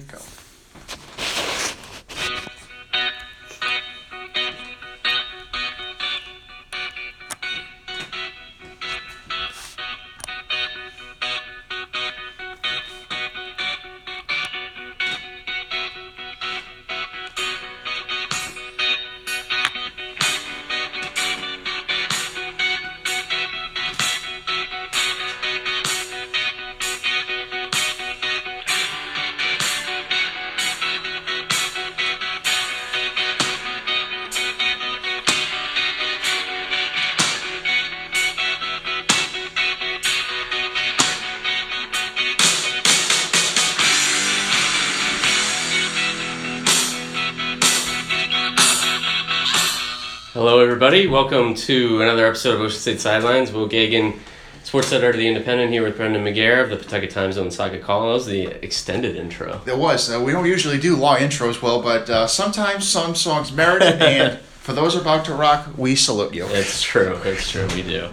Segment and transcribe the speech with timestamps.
[0.00, 0.33] Go.
[50.84, 51.06] Everybody.
[51.06, 53.50] Welcome to another episode of Ocean State Sidelines.
[53.50, 54.18] Will Geoghegan,
[54.64, 57.78] sports editor of the Independent, here with Brendan McGair of the Pawtucket Times on Saga
[57.78, 58.26] Columns.
[58.26, 59.62] The extended intro.
[59.64, 60.12] There was.
[60.12, 64.02] Uh, we don't usually do long intros well, but uh, sometimes some songs merit it.
[64.02, 66.44] and for those about to rock, we salute you.
[66.48, 67.18] It's true.
[67.24, 67.66] It's true.
[67.68, 68.10] We do.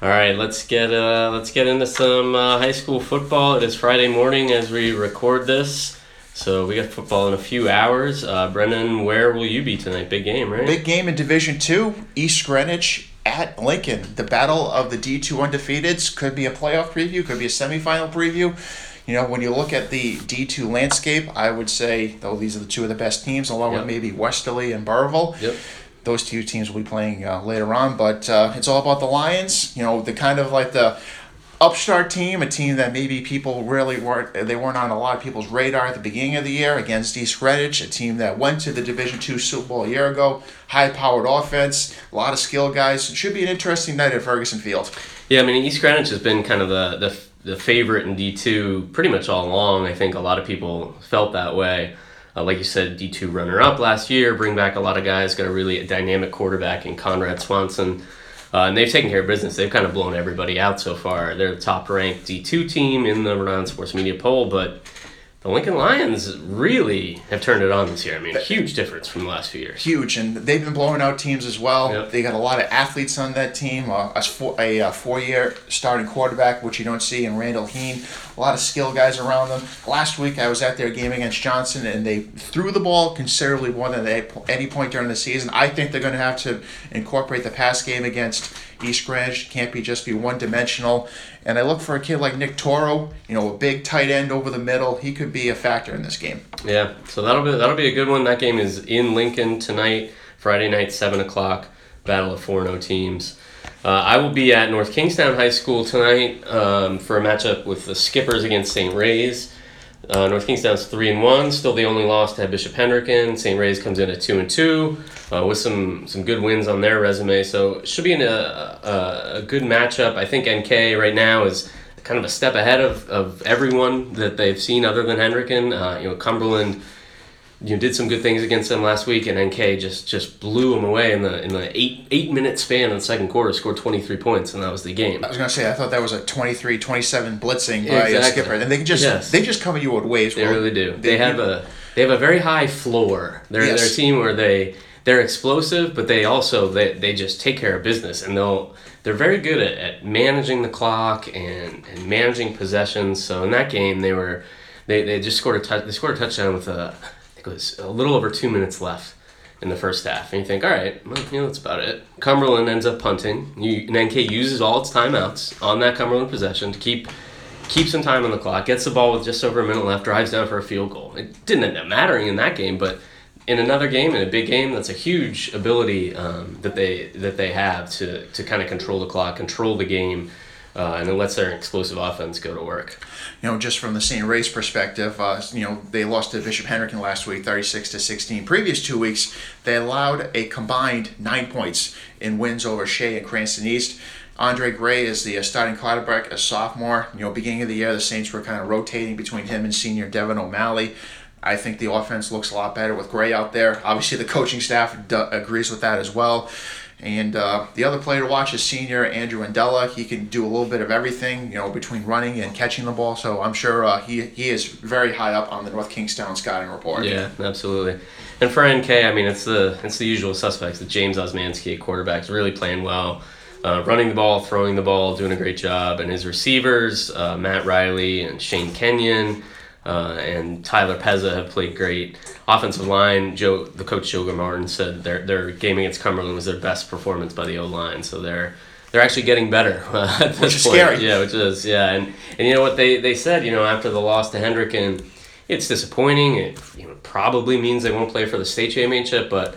[0.00, 3.56] All right, let's get uh, let's get into some uh, high school football.
[3.56, 6.00] It is Friday morning as we record this,
[6.34, 8.24] so we got football in a few hours.
[8.24, 10.10] Uh, Brendan, where will you be tonight?
[10.10, 10.66] Big game, right?
[10.66, 14.14] Big game in Division Two, East Greenwich at Lincoln.
[14.16, 17.48] The battle of the D two undefeateds could be a playoff preview, could be a
[17.48, 18.54] semifinal preview.
[19.06, 22.56] You know, when you look at the D two landscape, I would say though these
[22.56, 23.80] are the two of the best teams, along Yep.
[23.82, 25.40] with maybe Westerly and Burrillville.
[25.40, 25.54] Yep.
[26.04, 27.96] those two teams will be playing uh, later on.
[27.96, 29.74] But uh, it's all about the Lions.
[29.76, 30.98] You know, the kind of like the
[31.64, 35.22] upstart team, a team that maybe people really weren't they weren't on a lot of
[35.22, 38.60] people's radar at the beginning of the year against East Greenwich, a team that went
[38.60, 40.42] to the Division Two Super Bowl a year ago.
[40.68, 43.10] High powered offense, a lot of skill guys.
[43.10, 44.90] It should be an interesting night at Ferguson Field.
[45.28, 48.34] Yeah, I mean East Greenwich has been kind of the the, the favorite in D
[48.34, 49.86] two pretty much all along.
[49.86, 51.96] I think a lot of people felt that way.
[52.36, 55.04] Uh, like you said, D two runner up last year, bring back a lot of
[55.04, 58.02] guys, got a really dynamic quarterback in Conrad Swanson,
[58.54, 59.56] uh, and they've taken care of business.
[59.56, 61.34] They've kind of blown everybody out so far.
[61.34, 64.80] They're the top ranked D two team in the Rhode Island Sports Media poll, but
[65.40, 68.16] the Lincoln Lions really have turned it on this year.
[68.16, 69.84] I mean, huge difference from the last few years.
[69.84, 71.92] Huge, and they've been blowing out teams as well.
[71.92, 72.12] Yep.
[72.12, 73.90] They got a lot of athletes on that team.
[73.90, 78.04] Uh, a four, a, uh four-year starting quarterback, which you don't see in Randall Heen.
[78.36, 79.62] A lot of skill guys around them.
[79.86, 83.70] Last week, I was at their game against Johnson, and they threw the ball considerably
[83.70, 85.50] more than they any point during the season.
[85.52, 88.52] I think they're going to have to incorporate the pass game against
[88.82, 89.50] East Greenwich.
[89.50, 91.08] Can't be just be one-dimensional.
[91.44, 93.10] And I look for a kid like Nick Toro.
[93.28, 94.96] You know, a big tight end over the middle.
[94.96, 96.40] He could be a factor in this game.
[96.64, 98.24] Yeah, so that'll be that'll be a good one.
[98.24, 101.68] That game is in Lincoln tonight, Friday night, seven o'clock.
[102.04, 103.38] Battle of four no oh teams.
[103.84, 107.84] Uh, I will be at North Kingstown High School tonight um, for a matchup with
[107.84, 108.94] the Skippers against St.
[108.94, 109.54] Ray's.
[110.08, 113.38] Uh, North Kingstown's three and one, still the only loss to have Bishop Hendricken.
[113.38, 113.58] St.
[113.58, 114.98] Ray's comes in at two and two,
[115.32, 117.42] uh, with some some good wins on their resume.
[117.42, 120.16] So it should be in a, a, a good matchup.
[120.16, 124.36] I think NK right now is kind of a step ahead of, of everyone that
[124.36, 125.72] they've seen other than Hendricken.
[125.72, 126.82] Uh, you know, Cumberland
[127.64, 130.74] you know, did some good things against them last week, and NK just just blew
[130.74, 133.52] them away in the in the eight eight minute span of the second quarter.
[133.52, 135.24] Scored twenty three points, and that was the game.
[135.24, 138.30] I was gonna say I thought that was a 23-27 blitzing by a Exactly.
[138.42, 139.30] skipper, and they can just Yes.
[139.30, 140.34] they just come at you with waves.
[140.34, 140.96] They really do.
[140.98, 141.64] They have a
[141.94, 143.42] they have a very high floor.
[143.50, 143.80] They're Yes.
[143.80, 144.74] they're a team where they
[145.04, 148.74] they're explosive, but they also they, they just take care of business, and they'll
[149.04, 153.22] they're very good at, at managing the clock and, and managing possessions.
[153.22, 154.44] So in that game, they were
[154.86, 155.84] they, they just scored a touch.
[155.84, 156.94] They scored a touchdown with a
[157.46, 159.14] Was a little over two minutes left
[159.60, 162.02] in the first half, and you think, all right, well, you know that's about it.
[162.20, 163.54] Cumberland ends up punting.
[163.56, 167.08] You, and NK uses all its timeouts on that Cumberland possession to keep
[167.68, 170.04] keep some time on the clock, gets the ball with just over a minute left,
[170.04, 171.14] drives down for a field goal.
[171.16, 173.00] It didn't end up mattering in that game, but
[173.46, 177.36] in another game, in a big game, that's a huge ability um, that they that
[177.36, 180.30] they have to to kind of control the clock, control the game,
[180.76, 182.98] uh, and it lets their explosive offense go to work.
[183.42, 184.24] you know, just from the St.
[184.24, 188.44] Ray's perspective, uh, you know, they lost to Bishop Hendricken last week, 36 to 16.
[188.44, 193.66] Previous two weeks, they allowed a combined nine points in wins over Shea and Cranston
[193.66, 194.00] East.
[194.36, 197.06] Andre Gray is the uh, starting quarterback, a sophomore.
[197.14, 199.72] You know, beginning of the year, the Saints were kind of rotating between him and
[199.72, 200.96] senior Devin O'Malley.
[201.40, 203.80] I think the offense looks a lot better with Gray out there.
[203.84, 206.50] Obviously, the coaching staff d- agrees with that as well.
[207.00, 209.90] And uh, the other player to watch is senior Andrew Andella.
[209.90, 212.92] He can do a little bit of everything, you know, between running and catching the
[212.92, 213.16] ball.
[213.16, 216.70] So I'm sure uh, he he is very high up on the North Kingstown scouting
[216.70, 217.04] report.
[217.04, 218.00] Yeah, absolutely.
[218.40, 220.78] And for NK, I mean, it's the it's the usual suspects.
[220.78, 223.22] The James Osmansky at is really playing well,
[223.64, 226.00] uh, running the ball, throwing the ball, doing a great job.
[226.00, 229.42] And his receivers, uh, Matt Riley and Shane Kenyon,
[229.86, 232.16] uh, and Tyler Pezza have played great.
[232.48, 236.58] Offensive line, Joe, the coach Joe Martin said their their game against Cumberland was their
[236.58, 238.02] best performance by the O line.
[238.02, 238.54] So they're
[238.92, 240.76] they're actually getting better uh, at this Which is point.
[240.76, 241.06] scary.
[241.06, 243.90] Yeah, which is yeah, and and you know what they they said, you know, after
[243.90, 245.04] the loss to Hendricken
[245.48, 246.36] it's disappointing.
[246.36, 249.56] It you know probably means they won't play for the state championship, but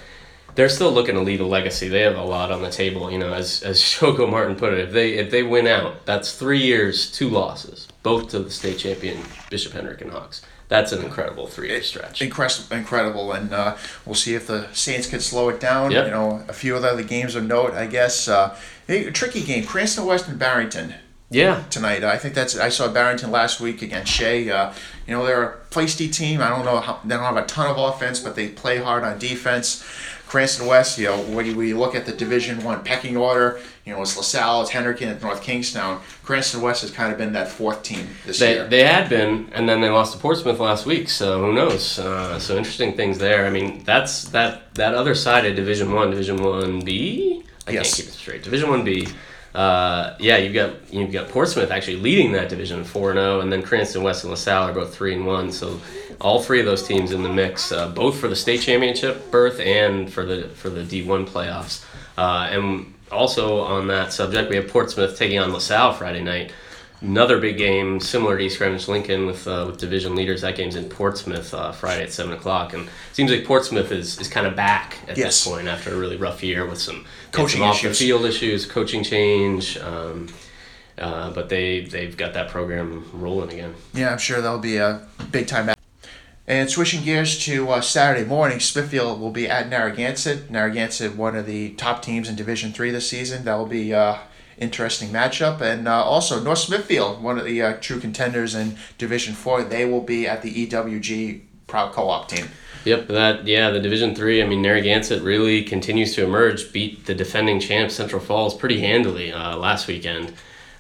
[0.58, 1.88] they're still looking to leave a legacy.
[1.88, 3.10] They have a lot on the table.
[3.12, 6.34] You know, as as Shoko Martin put it, if they if they win out, that's
[6.34, 10.42] three years, two losses, both to the state champion Bishop Hendricken Hawks.
[10.68, 12.22] That's an incredible three year stretch.
[12.22, 15.92] Incredible, incredible, and uh, we'll see if the Saints can slow it down.
[15.92, 16.06] Yep.
[16.06, 18.28] You know, a few of the other games of note, I guess.
[18.28, 18.58] Uh,
[18.90, 20.96] a tricky game, Cranston West and Barrington
[21.30, 22.04] Yeah, tonight.
[22.04, 24.50] I think that's I saw Barrington last week against Shea.
[24.50, 24.74] Uh,
[25.06, 26.42] you know, they're a feisty team.
[26.42, 29.04] I don't know how they don't have a ton of offense, but they play hard
[29.04, 29.86] on defense.
[30.28, 34.02] Cranston West, you know, when you look at the Division One pecking order, you know,
[34.02, 36.02] it's LaSalle, it's Hendricken, it's North Kingstown.
[36.24, 38.68] Cranston West has kind of been that fourth team this they, year.
[38.68, 41.10] they had been, and then they lost to Portsmouth last week.
[41.10, 41.98] So who knows?
[41.98, 43.46] Uh, so interesting things there.
[43.46, 47.44] I mean, that's that that other side of Division One, Division One B.
[47.66, 47.94] I Yes.
[47.96, 48.44] can't keep it straight.
[48.44, 49.08] Division One B.
[49.56, 53.52] Uh, yeah, you've got you've got Portsmouth actually leading that division four and zero, and
[53.52, 55.52] then Cranston West and LaSalle are both three and one.
[55.52, 55.80] So
[56.22, 59.60] all three of those teams in the mix, uh, both for the state championship berth
[59.60, 61.84] and for the for the D one playoffs.
[62.18, 66.52] Uh, and also on that subject, we have Portsmouth taking on LaSalle Friday night.
[67.00, 70.42] Another big game, similar to East Greenwich Lincoln with uh, with division leaders.
[70.42, 74.20] That game's in Portsmouth uh, Friday at seven o'clock, and it seems like Portsmouth is,
[74.20, 75.44] is kind of back at Yes.
[75.44, 78.00] this point after a really rough year with some Coaching some off issues.
[78.00, 79.78] the field issues, coaching change.
[79.78, 80.28] Um,
[80.98, 83.76] uh, but they they've got that program rolling again.
[83.94, 85.77] Yeah, I'm sure that'll be a big time.
[86.48, 90.50] And switching gears to uh, Saturday morning, Smithfield will be at Narragansett.
[90.50, 93.44] Narragansett, one of the top teams in Division Three this season.
[93.44, 94.20] That will be uh,
[94.58, 95.60] interesting matchup.
[95.60, 99.64] And uh, also North Smithfield, one of the uh, true contenders in Division Four.
[99.64, 102.48] They will be at the EWG Prout Co-op team.
[102.86, 104.42] Yep, that yeah, the Division Three.
[104.42, 106.72] I mean, Narragansett really continues to emerge.
[106.72, 110.34] Beat the defending champs Central Falls pretty handily uh, last weekend,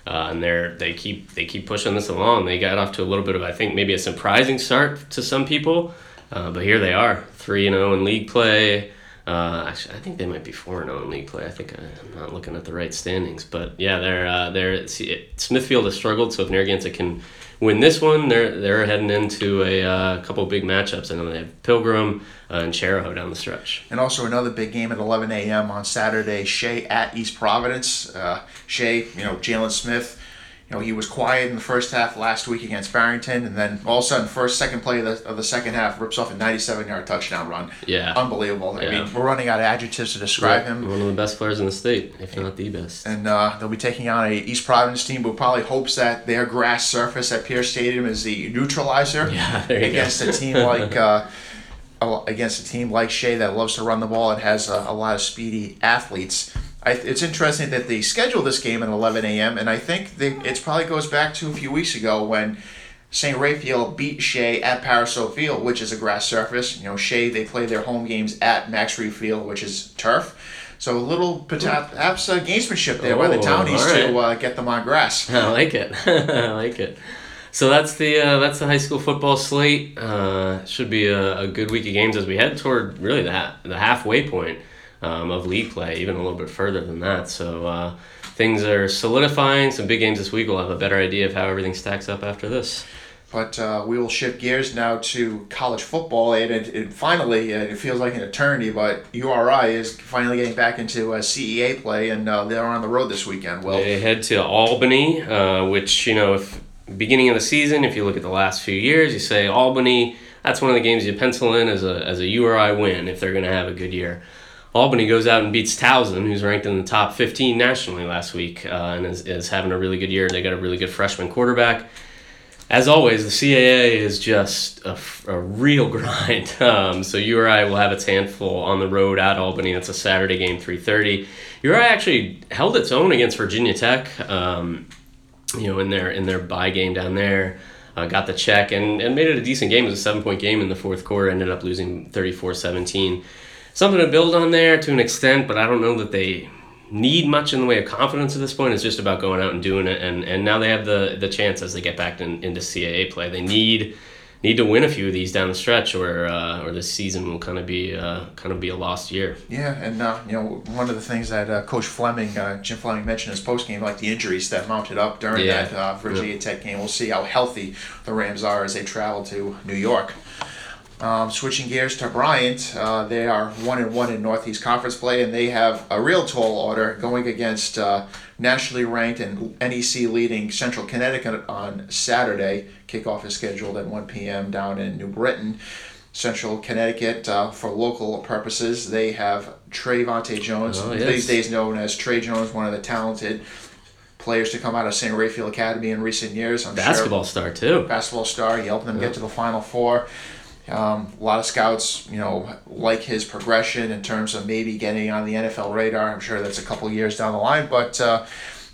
[0.07, 2.45] uh, and they're they keep they keep pushing this along.
[2.45, 5.21] They got off to a little bit of I think maybe a surprising start to
[5.21, 5.93] some people,
[6.31, 8.91] uh, but here they are, three and zero in league play.
[9.27, 11.45] Uh, actually, I think they might be four and zero in league play.
[11.45, 14.87] I think I, I'm not looking at the right standings, but yeah, they're uh, they're
[14.87, 16.33] see, it, Smithfield has struggled.
[16.33, 17.21] So if Narragansett can
[17.59, 21.11] win this one, they're they're heading into a uh, couple big matchups.
[21.11, 23.83] I know they have Pilgrim uh, and Chariho down the stretch.
[23.89, 25.71] And also another big game at 11 a.m.
[25.71, 26.43] on Saturday.
[26.43, 28.15] Shea at East Providence.
[28.15, 30.21] Uh, Shea, you know, Jalen Smith.
[30.69, 33.79] You know, he was quiet in the first half last week against Barrington, and then
[33.85, 36.29] all of a sudden, first, second play of the, of the second half, rips off
[36.29, 37.71] a 97-yard touchdown run.
[37.85, 38.13] Yeah.
[38.17, 38.77] Unbelievable.
[38.77, 40.85] I mean, we're running out of adjectives to describe him.
[40.85, 43.07] One of the best players in the state, if not the best.
[43.07, 46.45] And uh, they'll be taking on a East Providence team who probably hopes that their
[46.45, 49.87] grass surface at Pierce Stadium is the neutralizer Yeah, there go.
[49.87, 51.27] against a team like uh,
[52.27, 54.93] against a team like Shea that loves to run the ball and has a, a
[54.93, 56.53] lot of speedy athletes.
[56.87, 59.57] I, it's interesting that they scheduled this game at 11 a.m.
[59.57, 62.57] and I think they, it probably goes back to a few weeks ago when
[63.11, 63.37] St.
[63.37, 66.77] Raphael beat Shea at Pariseau Field, which is a grass surface.
[66.77, 70.35] You know, Shea they play their home games at Max Reed Field, which is turf.
[70.79, 74.07] So a little perhaps uh, gamesmanship there by the Oh, townies right.
[74.07, 75.29] to uh, get them on grass.
[75.33, 75.91] I like it.
[76.07, 76.97] I like it.
[77.51, 79.97] So that's the uh, that's the high school football slate.
[79.97, 83.55] Uh, should be a, a good week of games as we head toward really that
[83.63, 84.59] the halfway point
[85.01, 87.29] um, of league play, even a little bit further than that.
[87.29, 87.95] So uh,
[88.35, 89.71] things are solidifying.
[89.71, 90.47] Some big games this week.
[90.47, 92.85] We'll have a better idea of how everything stacks up after this.
[93.29, 97.57] But uh, we will shift gears now to college football, and it, it finally uh,
[97.57, 102.09] it feels like an eternity, but URI is finally getting back into uh, CAA play,
[102.09, 103.65] and uh, they're on the road this weekend.
[103.65, 106.61] Well, They head to Albany, uh, which you know, if
[106.95, 110.15] beginning of the season, if you look at the last few years, you say Albany.
[110.43, 113.19] That's one of the games you pencil in as a as a URI win if
[113.19, 114.21] they're going to have a good year.
[114.73, 118.65] Albany goes out and beats Towson, who's ranked in the top 15 nationally last week,
[118.65, 120.27] uh, and is, is having a really good year.
[120.29, 121.89] They got a really good freshman quarterback.
[122.69, 124.97] As always, the CAA is just a,
[125.27, 126.53] a real grind.
[126.61, 129.73] Um, so URI will have its handful on the road at Albany.
[129.73, 131.27] That's a Saturday game, 3:30.
[131.63, 134.19] URI actually held its own against Virginia Tech.
[134.29, 134.87] Um,
[135.57, 137.57] you know, in their in their bye game down there,
[137.95, 139.85] uh, got the check and, and made it a decent game.
[139.85, 141.29] It was a seven point game in the fourth quarter.
[141.29, 143.23] Ended up losing 34-17.
[143.77, 146.49] Something to build on there to an extent, but I don't know that they
[146.89, 148.73] need much in the way of confidence at this point.
[148.73, 150.01] It's just about going out and doing it.
[150.01, 153.11] And, and now they have the, the chance as they get back in, into CAA
[153.11, 153.29] play.
[153.29, 153.95] They need
[154.41, 157.29] need to win a few of these down the stretch, or uh, or this season
[157.29, 159.37] will kind of be uh, kind of be a lost year.
[159.47, 162.79] Yeah, and uh, you know one of the things that uh, Coach Fleming, uh, Jim
[162.79, 165.65] Fleming mentioned in his post game, like the injuries that mounted up during Yeah.
[165.65, 166.79] that uh, Virginia Tech game.
[166.79, 170.13] We'll see how healthy the Rams are as they travel to New York.
[170.99, 175.21] Um, switching gears to Bryant, uh, they are one and one in Northeast Conference play,
[175.21, 178.07] and they have a real tall order going against uh,
[178.39, 182.69] nationally ranked and NEC leading Central Connecticut on Saturday.
[182.87, 184.49] Kickoff is scheduled at 1 p.m.
[184.49, 185.59] down in New Britain.
[186.13, 191.27] Central Connecticut, uh, for local purposes, they have Trayvonte Jones, Oh, these yes.
[191.27, 193.41] days known as Trey Jones, one of the talented
[194.17, 195.13] players to come out of St.
[195.13, 196.65] Raphael Academy in recent years.
[196.65, 197.85] I'm sure Basketball star too.
[197.87, 198.57] basketball star.
[198.57, 200.07] He helped them get to the Final Four.
[200.69, 205.09] Um, a lot of scouts, you know, like his progression in terms of maybe getting
[205.09, 206.13] on the NFL radar.
[206.13, 208.25] I'm sure that's a couple years down the line, but uh,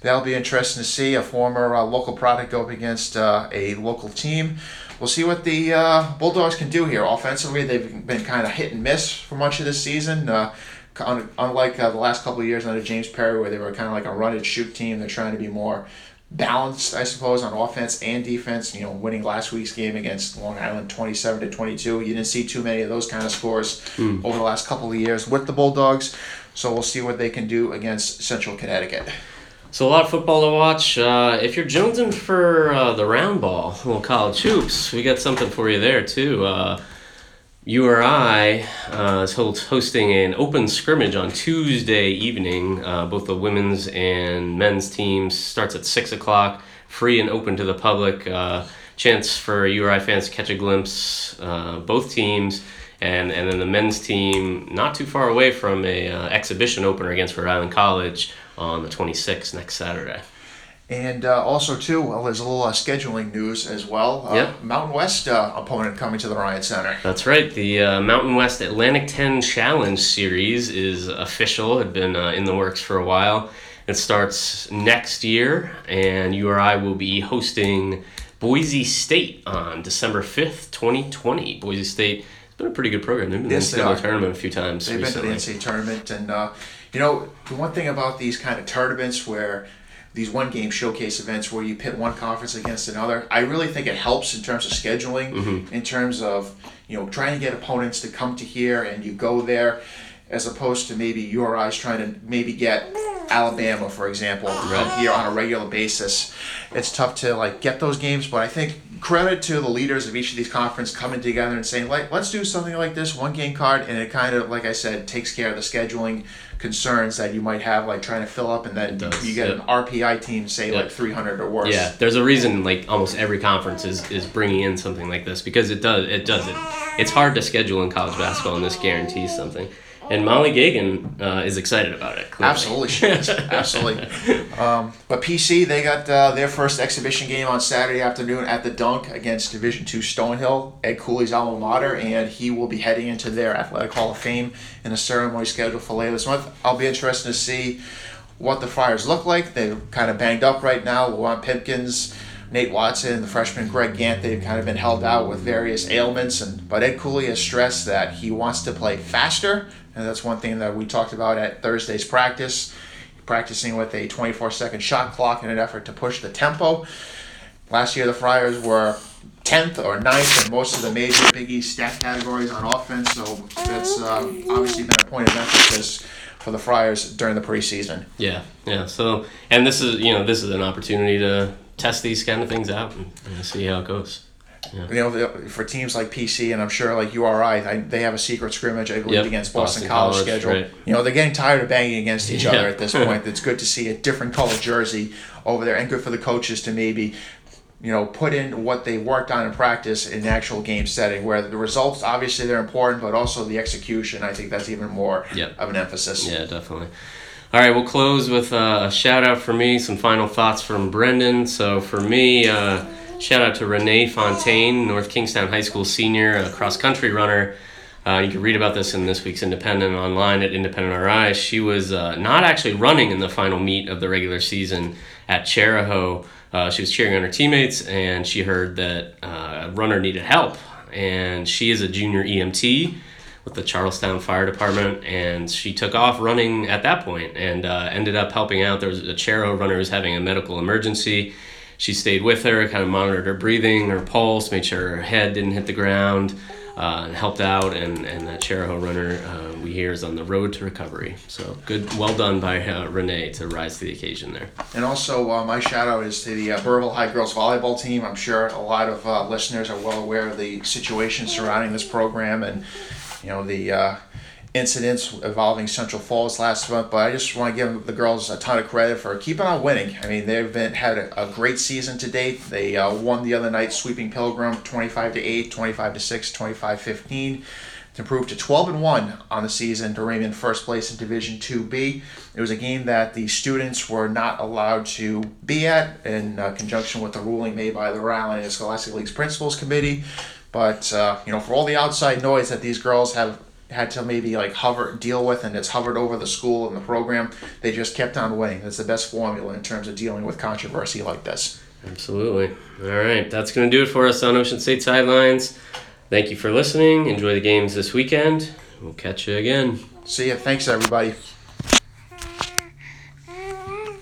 [0.01, 3.75] that'll be interesting to see a former uh, local product go up against uh, a
[3.75, 4.57] local team.
[4.99, 7.03] We'll see what the uh, Bulldogs can do here.
[7.03, 10.29] Offensively, they've been kind of hit and miss for much of this season.
[10.29, 10.53] Uh,
[10.99, 13.93] unlike uh, the last couple of years under James Perry, where they were kind of
[13.93, 15.87] like a run and shoot team, they're trying to be more
[16.33, 18.73] balanced, I suppose, on offense and defense.
[18.75, 22.01] You know, winning last week's game against Long Island, twenty-seven to twenty-two.
[22.01, 24.95] You didn't see too many of those kind of scores over the last couple of
[24.95, 26.15] years with the Bulldogs.
[26.55, 29.09] So we'll see what they can do against Central Connecticut.
[29.71, 30.99] So a lot of football to watch.
[30.99, 35.49] Uh, if you're jonesing for uh, the round ball, little college hoops, we got something
[35.49, 36.45] for you there too.
[36.45, 36.79] Uh,
[37.65, 42.83] URI uh, is hosting an open scrimmage on Tuesday evening.
[42.83, 47.63] Uh, both the women's and men's teams starts at six o'clock, free and open to
[47.63, 48.27] the public.
[48.27, 48.65] Uh,
[48.97, 51.39] chance for URI fans to catch a glimpse.
[51.39, 52.61] Uh, both teams.
[52.99, 57.11] And, and then the men's team not too far away from a uh, exhibition opener
[57.11, 60.21] against Rhode Island College on the 26th next Saturday.
[60.93, 64.27] And uh, also, too, well, there's a little uh, scheduling news as well.
[64.27, 64.63] Uh, Yep.
[64.63, 66.97] Mountain West uh, opponent coming to the Ryan Center.
[67.01, 67.51] That's right.
[67.51, 71.79] The uh, Mountain West Atlantic 10 Challenge Series is official.
[71.79, 73.49] Had been uh, in the works for a while.
[73.87, 78.03] It starts next year, and URI will be hosting
[78.39, 81.59] Boise State on December 5th, 2020.
[81.59, 83.31] Boise State has been a pretty good program.
[83.31, 83.85] They've been Yes, in the.
[83.85, 85.29] NCAA tournament a few times They've recently.
[85.29, 86.49] been to the NCAA tournament, and uh,
[86.93, 89.65] you know the one thing about these kind of tournaments where
[90.13, 93.87] these one game showcase events where you pit one conference against another, I really think
[93.87, 95.73] it helps in terms of scheduling, Mm-hmm.
[95.73, 96.55] in terms of
[96.87, 99.81] you know trying to get opponents to come to here and you go there,
[100.29, 102.95] as opposed to maybe URI's trying to maybe get
[103.29, 104.99] Alabama, for example, Right.
[104.99, 106.33] here on a regular basis.
[106.73, 110.15] It's tough to like get those games, but I think credit to the leaders of
[110.15, 113.33] each of these conferences coming together and saying, like, let's do something like this, one
[113.33, 116.23] game card, and it kind of, like I said, takes care of the scheduling
[116.63, 119.49] concerns that you might have, like trying to fill up, and then does, you get
[119.49, 119.55] yeah.
[119.55, 120.77] an RPI team, say Yeah.
[120.77, 121.73] like 300 or worse.
[121.73, 125.41] Yeah, there's a reason like almost every conference is, is bringing in something like this
[125.41, 126.55] because it does it does it.
[126.97, 129.67] It's hard to schedule in college basketball, and this guarantees something.
[130.09, 132.29] And Molly Geoghegan uh, is excited about it.
[132.31, 132.51] clearly.
[132.51, 133.29] Absolutely, she is.
[133.29, 134.03] Absolutely.
[134.53, 138.71] Um, but PC, they got uh, their first exhibition game on Saturday afternoon at the
[138.71, 143.29] Dunk against Division Two Stonehill, Ed Cooley's alma mater, and he will be heading into
[143.29, 146.49] their Athletic Hall of Fame in a ceremony scheduled for later this month.
[146.63, 147.81] I'll be interested to see
[148.37, 149.53] what the Friars look like.
[149.53, 151.07] They're kind of banged up right now.
[151.09, 152.13] Luwane Pipkins.
[152.51, 156.39] Nate Watson, the freshman Greg Gantt, they've kind of been held out with various ailments,
[156.39, 160.37] and but Ed Cooley has stressed that he wants to play faster, and that's one
[160.37, 162.73] thing that we talked about at Thursday's practice
[163.25, 166.85] practicing with a 24 second shot clock in an effort to push the tempo.
[167.69, 168.97] Last year, the Friars were
[169.45, 173.23] 10th or 9th in most of the major Big East stat categories on offense, so
[173.65, 174.19] that's uh,
[174.49, 176.05] obviously been a point of emphasis
[176.39, 178.05] for the Friars during the preseason.
[178.17, 178.85] Yeah, yeah.
[178.85, 182.49] So, and this is you know this is an opportunity to test these kind of
[182.49, 184.22] things out and, and see how it goes.
[184.73, 188.17] You know, for teams like PC and I'm sure like URI, I, they have a
[188.17, 190.51] secret scrimmage, I believe, Yep, against Boston, Boston College, College, schedule.
[190.51, 190.71] right.
[190.85, 192.51] You know, they're getting tired of banging against each Yeah.
[192.51, 193.25] other at this point.
[193.27, 195.13] It's good to see a different color jersey
[195.45, 197.13] over there and good for the coaches to maybe,
[197.81, 201.23] you know, put in what they worked on in practice in the actual game setting
[201.23, 205.25] where the results, obviously, they're important, but also the execution, I think that's even more
[205.35, 205.59] Yep.
[205.59, 206.27] of an emphasis.
[206.27, 206.87] Yeah, definitely.
[207.53, 210.89] All right, we'll close with uh, a shout out for me, some final thoughts from
[210.89, 211.45] Brendan.
[211.45, 212.83] So for me, uh,
[213.19, 217.55] shout out to Renee Fontaine, North Kingstown High School senior, a cross country runner.
[218.05, 221.33] Uh, you can read about this in this week's Independent online at Independent RI.
[221.33, 224.95] She was uh, not actually running in the final meet of the regular season
[225.29, 226.25] at Chariho.
[226.51, 230.23] Uh, she was cheering on her teammates, and she heard that uh, a runner needed
[230.23, 230.57] help.
[230.91, 232.93] And she is a junior EMT
[233.45, 237.89] with the Charlestown Fire Department, and she took off running at that point and uh,
[237.91, 238.79] ended up helping out.
[238.79, 241.33] There was a Chariho runner who was having a medical emergency.
[241.83, 245.33] She stayed with her, kind of monitored her breathing, her pulse, made sure her head
[245.33, 246.33] didn't hit the ground,
[246.77, 247.75] uh, and helped out.
[247.75, 251.17] And, and that Chariho runner, uh, we hear, is on the road to recovery.
[251.27, 254.47] So good, well done by uh, Renee to rise to the occasion there.
[254.73, 258.05] And also, uh, my shout out is to the uh, Burrillville High Girls Volleyball team.
[258.05, 261.83] I'm sure a lot of uh, listeners are well aware of the situation surrounding this
[261.85, 262.63] program and,
[263.23, 263.95] you know, the uh,
[264.53, 266.91] incidents involving Central Falls last month.
[266.91, 269.63] But I just want to give the girls a ton of credit for keeping on
[269.63, 269.97] winning.
[270.01, 272.41] I mean, they've been had a, a great season to date.
[272.49, 276.81] They uh, won the other night, sweeping Pilgrim 25 to 8, 25 to 6, 25
[276.81, 277.43] 15
[277.93, 280.97] to improve to 12 and 1 on the season to remain in first place in
[280.97, 282.01] Division 2B.
[282.33, 286.55] It was a game that the students were not allowed to be at in uh,
[286.57, 290.03] conjunction with the ruling made by the Rhode Island Scholastic League's Principals Committee.
[290.51, 293.39] But, uh, you know, for all the outside noise that these girls have
[293.73, 296.81] had to maybe like hover deal with and it's hovered over the school and the
[296.81, 297.29] program
[297.61, 301.01] they just kept on winning that's the best formula in terms of dealing with controversy
[301.01, 302.47] like this Absolutely.
[302.81, 305.59] All right, that's going to do it for us on Ocean State Sidelines.
[306.09, 307.07] Thank you for listening.
[307.07, 308.53] Enjoy the games this weekend.
[308.81, 309.79] We'll catch you again.
[310.05, 311.13] see ya thanks everybody